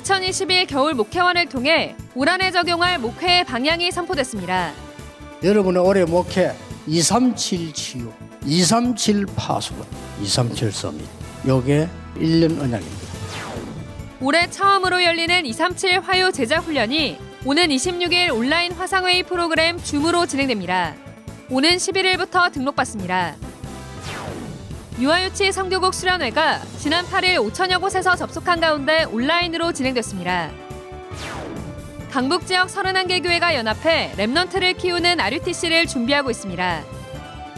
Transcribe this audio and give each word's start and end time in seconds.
2021 0.00 0.66
겨울 0.66 0.94
목회원을 0.94 1.46
통해 1.46 1.94
올 2.14 2.28
한해 2.28 2.50
적용할 2.50 2.98
목회의 2.98 3.44
방향이 3.44 3.90
선포됐습니다. 3.92 4.72
여러분의 5.42 5.82
올해 5.82 6.04
목회 6.04 6.56
237 6.86 7.72
치유, 7.74 8.10
237 8.46 9.26
파수꾼, 9.36 9.84
237 10.22 10.72
서밋. 10.72 11.02
요게 11.46 11.88
1년 12.16 12.60
언약입니다. 12.60 13.10
올해 14.22 14.48
처음으로 14.48 15.02
열리는 15.04 15.44
237 15.44 16.00
화요 16.00 16.30
제자 16.30 16.58
훈련이 16.58 17.18
오는 17.44 17.68
26일 17.68 18.34
온라인 18.34 18.72
화상회의 18.72 19.22
프로그램 19.22 19.78
줌으로 19.78 20.24
진행됩니다. 20.26 20.94
오는 21.50 21.76
11일부터 21.76 22.50
등록받습니다. 22.52 23.36
유아유치 25.00 25.50
성교국 25.50 25.94
수련회가 25.94 26.60
지난 26.76 27.06
8일 27.06 27.38
5천여 27.38 27.80
곳에서 27.80 28.16
접속한 28.16 28.60
가운데 28.60 29.04
온라인으로 29.04 29.72
진행됐습니다. 29.72 30.50
강북 32.10 32.46
지역 32.46 32.68
31개 32.68 33.22
교회가 33.22 33.54
연합해 33.54 34.12
remnant를 34.18 34.76
키우는 34.76 35.18
RUTC를 35.18 35.86
준비하고 35.86 36.30
있습니다. 36.30 36.84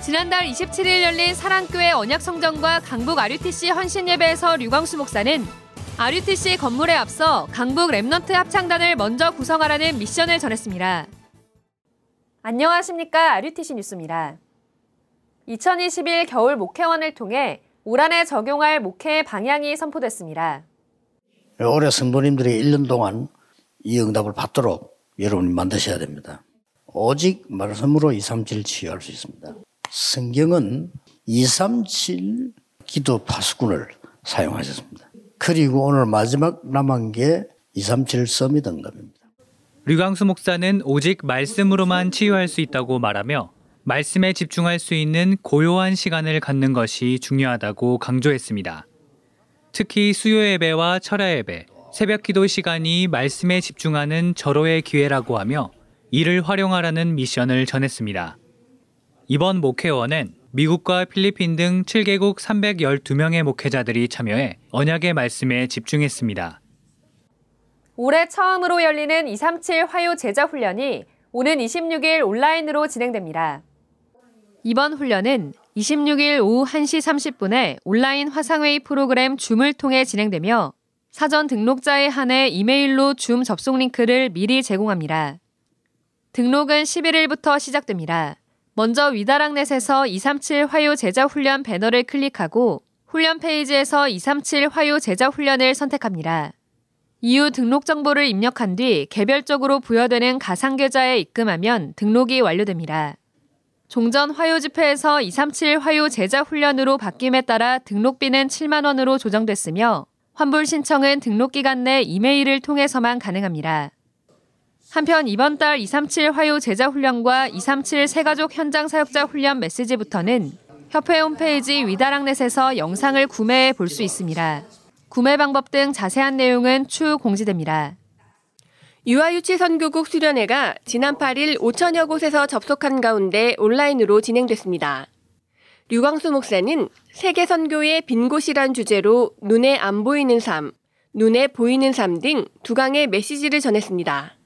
지난달 0.01 0.47
27일 0.47 1.03
열린 1.03 1.35
사랑교회 1.35 1.91
언약성전과 1.91 2.81
강북 2.81 3.19
RUTC 3.19 3.71
헌신예배에서 3.71 4.57
류광수 4.59 4.97
목사는 4.99 5.45
RUTC 5.99 6.59
건물에 6.59 6.95
앞서 6.95 7.49
강북 7.51 7.91
remnant 7.91 8.35
합창단을 8.35 8.95
먼저 8.95 9.33
구성하라는 9.33 9.99
미션을 9.99 10.39
전했습니다. 10.39 11.07
안녕하십니까. 12.43 13.33
RUTC 13.35 13.75
뉴스입니다. 13.75 14.42
2021 15.47 16.27
겨울 16.27 16.57
목회원을 16.57 17.15
통해 17.15 17.63
올 17.85 18.01
한해 18.01 18.25
적용할 18.25 18.81
목회의 18.81 19.25
방향이 19.25 19.77
선포됐습니다. 19.77 20.63
올해 21.61 21.91
성도님들이 21.91 22.63
1년 22.63 22.89
동안 22.89 23.29
이 23.85 23.99
응답을 24.01 24.33
받도록 24.35 24.97
여러분이 25.19 25.53
만드셔야 25.53 25.99
됩니다. 25.99 26.45
오직 26.87 27.45
말씀으로 27.49 28.13
237 28.13 28.65
치유할 28.65 29.01
수 29.01 29.11
있습니다. 29.11 29.55
성경은 29.91 30.93
237 31.27 32.53
기도 32.87 33.19
파수꾼을 33.19 33.89
사용하셨습니다. 34.25 35.11
그리고 35.39 35.87
오늘 35.87 36.07
마지막 36.07 36.61
남은 36.65 37.13
게 37.13 37.45
237 37.75 38.27
서밋 38.27 38.67
응답입니다. 38.67 39.21
류광수 39.85 40.25
목사는 40.25 40.83
오직 40.85 41.27
말씀으로만 41.27 42.13
치유할 42.13 42.47
수 42.47 42.61
있다고 42.61 43.01
말하며 43.01 43.51
말씀에 43.85 44.33
집중할 44.33 44.79
수 44.79 44.95
있는 44.95 45.37
고요한 45.43 45.97
시간을 45.97 46.39
갖는 46.39 46.73
것이 46.73 47.19
중요하다고 47.21 47.99
강조했습니다. 47.99 48.87
특히 49.73 50.13
수요 50.13 50.45
예배와 50.45 51.01
철야 51.01 51.37
예배, 51.37 51.67
새벽 51.93 52.23
기도 52.23 52.47
시간이 52.47 53.09
말씀에 53.09 53.61
집중하는 53.61 54.35
절호의 54.35 54.83
기회라고 54.83 55.39
하며 55.39 55.73
이를 56.13 56.43
활용하라는 56.43 57.17
미션을 57.17 57.67
전했습니다. 57.67 58.39
이번 59.29 59.61
목회원은 59.61 60.35
미국과 60.53 61.07
필리핀 61.07 61.57
등 61.57 61.83
7개국 61.83 62.39
312명의 62.39 63.43
목회자들이 63.43 64.09
참여해 64.09 64.59
언약의 64.71 65.15
말씀에 65.15 65.67
집중했습니다. 65.67 66.61
올해 67.97 68.29
처음으로 68.29 68.83
열리는 68.83 69.27
237 69.27 69.87
화요 69.87 70.15
제자 70.17 70.45
훈련이 70.45 71.05
오는 71.33 71.59
26일 71.59 72.27
온라인으로 72.27 72.87
진행됩니다. 72.89 73.63
이번 74.65 74.93
훈련은 74.93 75.55
26일 75.77 76.41
오후 76.41 76.65
1시 76.65 77.01
30분에 77.01 77.79
온라인 77.85 78.29
화상회의 78.29 78.79
프로그램 78.79 79.37
줌을 79.37 79.73
통해 79.73 80.05
진행되며 80.05 80.73
사전 81.11 81.49
등록자에 81.49 82.07
한해 82.07 82.49
이메일로 82.49 83.15
줌 83.15 83.43
접속 83.43 83.77
링크를 83.77 84.29
미리 84.31 84.63
제공합니다. 84.63 85.39
등록은 86.33 86.85
11일부터 86.85 87.59
시작됩니다. 87.59 88.37
먼저 88.75 89.09
위다락넷에서 89.09 90.07
237 90.07 90.67
화요 90.67 90.95
제자 90.95 91.25
훈련 91.25 91.63
배너를 91.65 92.05
클릭하고 92.05 92.83
훈련 93.07 93.41
페이지에서 93.41 94.09
237 94.09 94.69
화요 94.69 95.01
제자 95.01 95.29
훈련을 95.29 95.75
선택합니다. 95.75 96.53
이후 97.21 97.51
등록 97.51 97.85
정보를 97.85 98.27
입력한 98.27 98.77
뒤 98.77 99.07
개별적으로 99.11 99.81
부여되는 99.81 100.39
가상 100.39 100.77
계좌에 100.77 101.19
입금하면 101.19 101.95
등록이 101.97 102.41
완료됩니다. 102.41 103.17
종전 103.93 104.31
화요 104.31 104.59
집회에서 104.59 105.21
237 105.21 105.79
화요 105.79 106.09
제자 106.09 106.41
훈련으로 106.41 106.97
바뀜에 106.97 107.43
따라 107.43 107.77
등록비는 107.77 108.47
7만 108.47 108.87
원으로 108.87 109.19
조정됐으며 109.19 110.07
환불 110.33 110.65
신청은 110.65 111.21
등록 111.21 111.53
기간 111.53 111.85
내 111.85 112.01
이메일을 112.01 112.61
통해서만 112.61 113.19
가능합니다. 113.19 113.91
한편 114.93 115.29
이번 115.29 115.59
달 115.59 115.79
237 115.79 116.31
화요 116.31 116.59
제자 116.59 116.87
훈련과 116.87 117.49
237 117.49 118.09
새가족 118.09 118.57
현장 118.57 118.89
사역자 118.89 119.25
훈련 119.25 119.61
메시지부터는 119.61 120.53
협회 120.89 121.21
홈페이지 121.21 121.85
위다락넷에서 121.85 122.79
영상을 122.79 123.27
구매해 123.27 123.75
볼 123.75 123.89
수 123.89 124.03
있습니다. 124.03 124.63
구매 125.11 125.37
방법 125.37 125.71
등 125.71 125.93
자세한 125.93 126.39
내용은 126.39 126.89
추후 126.89 127.19
공지됩니다. 127.19 127.97
유아유치 129.05 129.57
선교국 129.57 130.07
수련회가 130.07 130.77
지난 130.85 131.17
8일 131.17 131.59
5천여 131.59 132.07
곳에서 132.07 132.47
접속한 132.47 133.01
가운데 133.01 133.57
온라인으로 133.59 134.21
진행됐습니다. 134.21 135.09
류광수 135.89 136.31
목사는 136.31 136.89
세계 137.11 137.45
선교의 137.45 138.03
빈 138.03 138.29
곳이란 138.29 138.75
주제로 138.75 139.33
눈에 139.43 139.77
안 139.77 140.05
보이는 140.05 140.39
삶, 140.39 140.71
눈에 141.15 141.49
보이는 141.49 141.93
삶 141.93 142.21
등 142.21 142.47
두 142.63 142.75
강의 142.75 143.09
메시지를 143.09 143.59
전했습니다. 143.59 144.37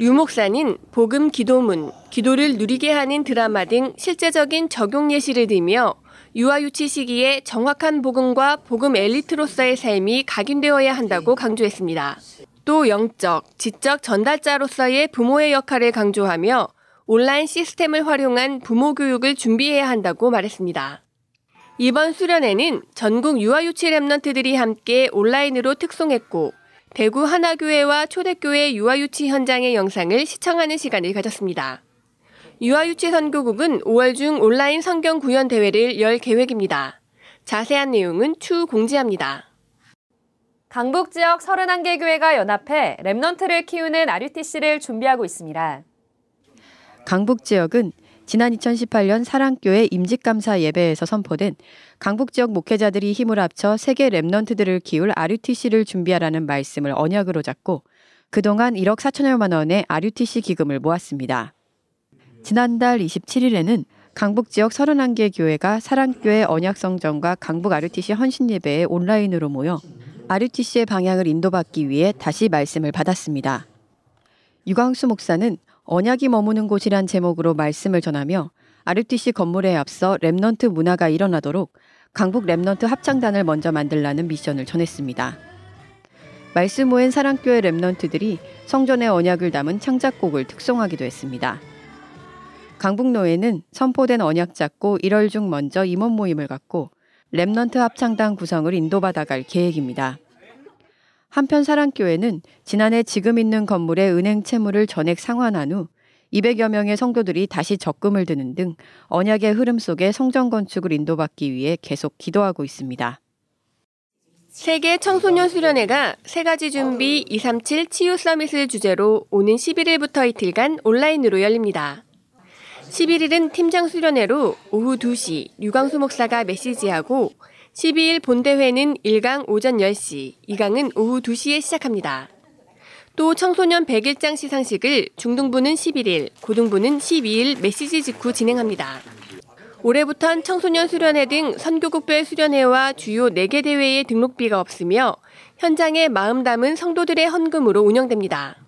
류 0.00 0.12
목사는 0.12 0.76
복음 0.90 1.30
기도문, 1.30 1.92
기도를 2.10 2.56
누리게 2.56 2.90
하는 2.90 3.22
드라마 3.22 3.64
등 3.64 3.92
실제적인 3.96 4.70
적용 4.70 5.12
예시를 5.12 5.46
들며 5.46 5.94
유아유치 6.34 6.88
시기에 6.88 7.42
정확한 7.42 8.02
복음과 8.02 8.56
복음 8.56 8.96
엘리트로서의 8.96 9.76
삶이 9.76 10.24
각인되어야 10.26 10.92
한다고 10.92 11.36
강조했습니다. 11.36 12.18
또 12.64 12.88
영적, 12.88 13.58
지적 13.58 14.02
전달자로서의 14.02 15.08
부모의 15.08 15.52
역할을 15.52 15.92
강조하며 15.92 16.68
온라인 17.06 17.46
시스템을 17.46 18.06
활용한 18.06 18.60
부모 18.60 18.94
교육을 18.94 19.34
준비해야 19.34 19.88
한다고 19.88 20.30
말했습니다. 20.30 21.02
이번 21.78 22.12
수련회는 22.12 22.82
전국 22.94 23.40
유아유치 23.40 23.90
remnant들이 23.90 24.54
함께 24.54 25.08
온라인으로 25.12 25.74
특송했고 25.74 26.52
대구 26.94 27.24
하나교회와 27.24 28.06
초대교회 28.06 28.74
유아유치 28.74 29.28
현장의 29.28 29.74
영상을 29.74 30.26
시청하는 30.26 30.76
시간을 30.76 31.12
가졌습니다. 31.12 31.82
유아유치 32.62 33.10
선교국은 33.10 33.80
5월 33.80 34.14
중 34.14 34.40
온라인 34.42 34.82
성경 34.82 35.18
구연 35.18 35.48
대회를 35.48 36.00
열 36.00 36.18
계획입니다. 36.18 37.00
자세한 37.44 37.92
내용은 37.92 38.36
추후 38.38 38.66
공지합니다. 38.66 39.49
강북 40.70 41.10
지역 41.10 41.40
31개 41.40 41.98
교회가 41.98 42.36
연합해 42.36 42.98
remnant를 43.00 43.66
키우는 43.66 44.08
RUTC를 44.08 44.78
준비하고 44.78 45.24
있습니다. 45.24 45.82
강북 47.04 47.44
지역은 47.44 47.90
지난 48.24 48.52
2018년 48.52 49.24
사랑교회 49.24 49.88
임직감사 49.90 50.60
예배에서 50.60 51.06
선포된 51.06 51.56
강북 51.98 52.32
지역 52.32 52.52
목회자들이 52.52 53.12
힘을 53.14 53.40
합쳐 53.40 53.76
세계 53.76 54.10
랩넌트들을 54.10 54.84
키울 54.84 55.10
RUTC를 55.16 55.84
준비하라는 55.84 56.46
말씀을 56.46 56.92
언약으로 56.94 57.42
잡고 57.42 57.82
그동안 58.30 58.74
1억 58.74 59.00
4천여만 59.00 59.52
원의 59.52 59.86
RUTC 59.88 60.40
기금을 60.40 60.78
모았습니다. 60.78 61.52
지난달 62.44 63.00
27일에는 63.00 63.84
강북 64.14 64.50
지역 64.50 64.70
31개 64.70 65.36
교회가 65.36 65.80
사랑교회 65.80 66.44
언약성전과 66.44 67.38
강북 67.40 67.72
RUTC 67.72 68.12
헌신예배에 68.12 68.84
온라인으로 68.84 69.48
모여 69.48 69.80
RUTC의 70.32 70.86
방향을 70.86 71.26
인도받기 71.26 71.88
위해 71.88 72.14
다시 72.16 72.48
말씀을 72.48 72.92
받았습니다. 72.92 73.66
류광수 74.64 75.08
목사는 75.08 75.56
언약이 75.82 76.28
머무는 76.28 76.68
곳이란 76.68 77.08
제목으로 77.08 77.54
말씀을 77.54 78.00
전하며 78.00 78.52
RUTC 78.84 79.32
건물에 79.32 79.74
앞서 79.74 80.16
remnant 80.18 80.68
문화가 80.68 81.08
일어나도록 81.08 81.72
강북 82.12 82.46
remnant 82.46 82.86
합창단을 82.86 83.42
먼저 83.42 83.72
만들라는 83.72 84.28
미션을 84.28 84.66
전했습니다. 84.66 85.36
말씀 86.54 86.90
후엔 86.90 87.10
사랑교회 87.10 87.60
remnant들이 87.62 88.38
성전의 88.66 89.08
언약을 89.08 89.50
담은 89.50 89.80
창작곡을 89.80 90.44
특송하기도 90.44 91.04
했습니다. 91.04 91.58
강북노회는 92.78 93.62
선포된 93.72 94.20
언약 94.20 94.54
잡고 94.54 94.98
1월 94.98 95.28
중 95.28 95.50
먼저 95.50 95.84
임원 95.84 96.12
모임을 96.12 96.46
갖고 96.46 96.92
remnant 97.32 97.76
합창단 97.76 98.36
구성을 98.36 98.72
인도받아갈 98.74 99.42
계획입니다. 99.42 100.18
한편 101.28 101.62
사랑교회는 101.62 102.42
지난해 102.64 103.02
지금 103.02 103.38
있는 103.38 103.66
건물의 103.66 104.12
은행 104.12 104.42
채무를 104.42 104.86
전액 104.86 105.20
상환한 105.20 105.70
후 105.70 105.86
200여 106.32 106.68
명의 106.68 106.96
성도들이 106.96 107.46
다시 107.46 107.78
적금을 107.78 108.24
드는 108.26 108.54
등 108.54 108.74
언약의 109.06 109.52
흐름 109.52 109.78
속에 109.78 110.12
성전 110.12 110.50
건축을 110.50 110.92
인도받기 110.92 111.52
위해 111.52 111.76
계속 111.80 112.18
기도하고 112.18 112.64
있습니다. 112.64 113.20
세계 114.48 114.98
청소년 114.98 115.48
수련회가 115.48 116.16
세 116.24 116.42
가지 116.42 116.72
준비 116.72 117.24
237 117.28 117.86
치유 117.86 118.16
서밋을 118.16 118.66
주제로 118.66 119.24
오는 119.30 119.54
11일부터 119.54 120.28
이틀간 120.28 120.78
온라인으로 120.82 121.40
열립니다. 121.40 122.02
11일은 122.90 123.52
팀장 123.52 123.86
수련회로 123.86 124.56
오후 124.72 124.96
2시 124.96 125.50
류광수 125.58 126.00
목사가 126.00 126.42
메시지하고 126.42 127.32
12일 127.72 128.20
본대회는 128.20 128.96
1강 129.04 129.48
오전 129.48 129.76
10시, 129.76 130.34
2강은 130.48 130.96
오후 130.96 131.20
2시에 131.20 131.60
시작합니다. 131.60 132.28
또 133.14 133.34
청소년 133.34 133.86
100일장 133.86 134.36
시상식을 134.36 135.10
중등부는 135.16 135.74
11일, 135.74 136.30
고등부는 136.40 136.98
12일 136.98 137.60
메시지 137.60 138.02
직후 138.02 138.32
진행합니다. 138.32 139.00
올해부턴 139.82 140.42
청소년 140.42 140.88
수련회 140.88 141.26
등 141.26 141.56
선교국별 141.56 142.24
수련회와 142.24 142.94
주요 142.94 143.28
4개 143.28 143.62
대회에 143.62 144.02
등록비가 144.02 144.58
없으며 144.58 145.14
현장에 145.58 146.08
마음 146.08 146.42
담은 146.42 146.74
성도들의 146.74 147.24
헌금으로 147.28 147.82
운영됩니다. 147.82 148.59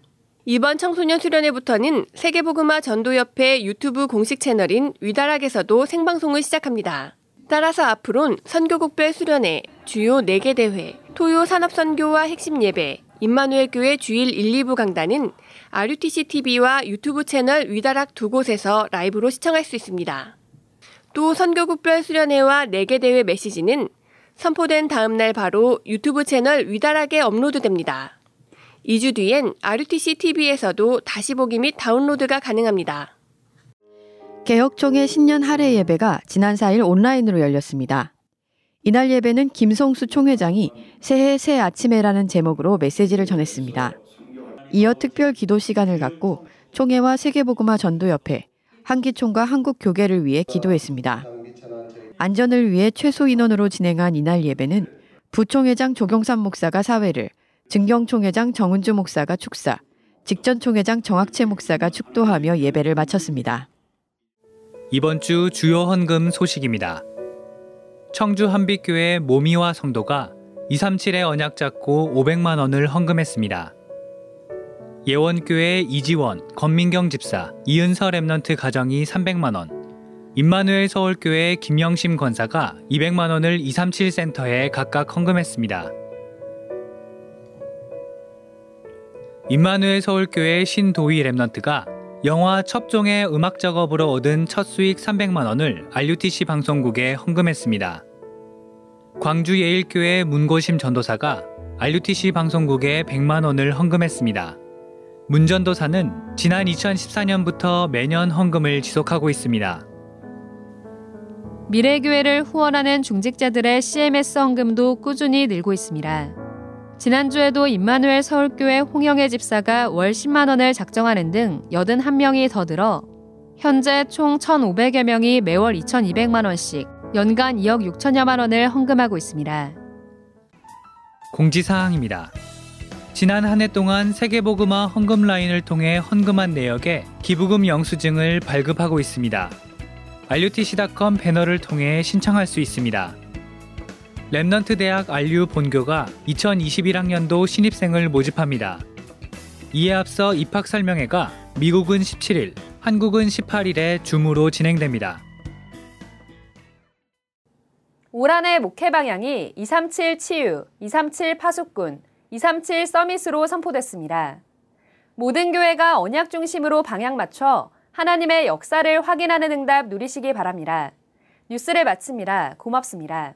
이번 0.44 0.76
청소년 0.76 1.20
수련회부터는 1.20 2.06
세계보그마 2.14 2.80
전도협회 2.80 3.62
유튜브 3.62 4.08
공식 4.08 4.40
채널인 4.40 4.92
위다락에서도 5.00 5.86
생방송을 5.86 6.42
시작합니다. 6.42 7.14
따라서 7.48 7.84
앞으론 7.84 8.38
선교국별 8.44 9.12
수련회, 9.12 9.62
주요 9.84 10.16
4개 10.16 10.56
대회, 10.56 10.98
토요 11.14 11.44
산업선교와 11.44 12.22
핵심 12.22 12.60
예배, 12.60 13.02
임마누엘 13.20 13.68
교회 13.70 13.96
주일 13.96 14.36
1, 14.36 14.64
2부 14.64 14.74
강단은 14.74 15.30
RUTC 15.70 16.24
TV와 16.24 16.88
유튜브 16.88 17.22
채널 17.22 17.70
위다락 17.70 18.16
두 18.16 18.28
곳에서 18.28 18.88
라이브로 18.90 19.30
시청할 19.30 19.62
수 19.62 19.76
있습니다. 19.76 20.36
또 21.14 21.34
선교국별 21.34 22.02
수련회와 22.02 22.66
4개 22.66 23.00
대회 23.00 23.22
메시지는 23.22 23.88
선포된 24.34 24.88
다음 24.88 25.16
날 25.16 25.32
바로 25.32 25.78
유튜브 25.86 26.24
채널 26.24 26.66
위다락에 26.66 27.20
업로드됩니다. 27.20 28.21
2주 28.86 29.14
뒤엔 29.14 29.54
RUTC 29.62 30.16
TV에서도 30.16 31.00
다시 31.00 31.34
보기 31.34 31.58
및 31.60 31.74
다운로드가 31.78 32.40
가능합니다. 32.40 33.16
개혁총회 34.44 35.06
신년 35.06 35.44
할애 35.44 35.74
예배가 35.74 36.22
지난 36.26 36.56
4일 36.56 36.84
온라인으로 36.86 37.38
열렸습니다. 37.38 38.12
이날 38.82 39.10
예배는 39.10 39.50
김성수 39.50 40.08
총회장이 40.08 40.72
새해 41.00 41.38
새 41.38 41.60
아침에라는 41.60 42.26
제목으로 42.26 42.76
메시지를 42.78 43.24
전했습니다. 43.24 43.92
이어 44.72 44.94
특별 44.94 45.32
기도 45.32 45.60
시간을 45.60 46.00
갖고 46.00 46.44
총회와 46.72 47.16
세계보그마 47.16 47.76
전도협회, 47.76 48.48
한기총과 48.82 49.44
한국교계를 49.44 50.24
위해 50.24 50.42
기도했습니다. 50.42 51.24
안전을 52.18 52.72
위해 52.72 52.90
최소 52.90 53.28
인원으로 53.28 53.68
진행한 53.68 54.16
이날 54.16 54.44
예배는 54.44 54.86
부총회장 55.30 55.94
조경삼 55.94 56.40
목사가 56.40 56.82
사회를, 56.82 57.30
증경총회장 57.72 58.52
정은주 58.52 58.92
목사가 58.92 59.34
축사, 59.34 59.78
직전 60.24 60.60
총회장 60.60 61.00
정학채 61.00 61.46
목사가 61.46 61.88
축도하며 61.88 62.58
예배를 62.58 62.94
마쳤습니다. 62.94 63.68
이번 64.90 65.20
주 65.20 65.48
주요 65.50 65.84
헌금 65.84 66.30
소식입니다. 66.30 67.02
청주 68.12 68.46
한빛교회 68.46 69.20
모미와 69.20 69.72
성도가 69.72 70.32
237의 70.70 71.26
언약 71.26 71.56
잡고 71.56 72.12
500만 72.14 72.58
원을 72.58 72.86
헌금했습니다. 72.88 73.74
예원교회 75.06 75.80
이지원, 75.80 76.46
건민경 76.54 77.08
집사, 77.08 77.52
이은서 77.66 78.10
remnant 78.10 78.56
가정이 78.56 79.04
300만 79.04 79.56
원, 79.56 79.70
임마누엘 80.34 80.88
서울교회 80.88 81.56
김영심 81.56 82.16
권사가 82.16 82.76
200만 82.90 83.30
원을 83.30 83.60
237 83.60 84.10
센터에 84.10 84.68
각각 84.68 85.16
헌금했습니다. 85.16 86.01
임마누엘 89.52 90.00
서울교회 90.00 90.64
신도희 90.64 91.22
랩넌트가 91.24 91.84
영화 92.24 92.62
첩종의 92.62 93.26
음악 93.26 93.58
작업으로 93.58 94.10
얻은 94.10 94.46
첫 94.46 94.62
수익 94.62 94.96
300만 94.96 95.44
원을 95.44 95.90
RUTC 95.92 96.46
방송국에 96.46 97.12
헌금했습니다. 97.12 98.02
광주 99.20 99.60
예일교회 99.60 100.24
문고심 100.24 100.78
전도사가 100.78 101.44
RUTC 101.80 102.32
방송국에 102.32 103.02
100만 103.02 103.44
원을 103.44 103.72
헌금했습니다. 103.72 104.56
문 105.28 105.46
전도사는 105.46 106.10
지난 106.34 106.64
2014년부터 106.64 107.90
매년 107.90 108.30
헌금을 108.30 108.80
지속하고 108.80 109.28
있습니다. 109.28 109.86
미래교회를 111.68 112.44
후원하는 112.44 113.02
중직자들의 113.02 113.82
CMS 113.82 114.38
헌금도 114.38 115.02
꾸준히 115.02 115.46
늘고 115.46 115.74
있습니다. 115.74 116.41
지난주에도 117.02 117.66
임마누엘 117.66 118.22
서울교회 118.22 118.78
홍영애 118.78 119.28
집사가 119.28 119.90
월 119.90 120.12
10만 120.12 120.48
원을 120.48 120.72
작정하는 120.72 121.32
등 121.32 121.60
81명이 121.72 122.48
더 122.48 122.64
늘어 122.64 123.02
현재 123.58 124.04
총 124.04 124.38
1,500여 124.38 125.02
명이 125.02 125.40
매월 125.40 125.74
2,200만 125.74 126.44
원씩 126.44 126.86
연간 127.16 127.56
2억 127.56 127.90
6천여만 127.90 128.38
원을 128.38 128.68
헌금하고 128.68 129.16
있습니다. 129.16 129.72
공지사항입니다. 131.32 132.30
지난 133.14 133.46
한 133.46 133.60
해 133.60 133.66
동안 133.66 134.12
세계보그마 134.12 134.86
헌금 134.86 135.22
라인을 135.22 135.62
통해 135.62 135.96
헌금한 135.96 136.54
내역에 136.54 137.04
기부금 137.20 137.66
영수증을 137.66 138.38
발급하고 138.38 139.00
있습니다. 139.00 139.50
RUTC.com 140.28 141.16
배너를 141.16 141.58
통해 141.58 142.04
신청할 142.04 142.46
수 142.46 142.60
있습니다. 142.60 143.21
remnant 144.32 144.78
대학 144.78 145.10
RU 145.10 145.44
본교가 145.44 146.06
2021학년도 146.26 147.46
신입생을 147.46 148.08
모집합니다. 148.08 148.78
이에 149.74 149.92
앞서 149.92 150.32
입학 150.32 150.66
설명회가 150.66 151.30
미국은 151.60 151.98
17일, 151.98 152.54
한국은 152.80 153.26
18일에 153.26 154.02
줌으로 154.02 154.48
진행됩니다. 154.48 155.20
올 158.10 158.30
한해 158.30 158.58
목회 158.58 158.90
방향이 158.90 159.52
237 159.54 160.16
치유, 160.16 160.64
237 160.80 161.36
파수꾼, 161.36 162.00
237 162.30 162.86
summit으로 162.86 163.46
선포됐습니다. 163.46 164.40
모든 165.14 165.52
교회가 165.52 166.00
언약 166.00 166.30
중심으로 166.30 166.82
방향 166.82 167.16
맞춰 167.16 167.68
하나님의 167.92 168.46
역사를 168.46 169.02
확인하는 169.02 169.52
응답 169.52 169.88
누리시기 169.88 170.32
바랍니다. 170.32 170.92
뉴스를 171.50 171.84
마칩니다. 171.84 172.54
고맙습니다. 172.56 173.34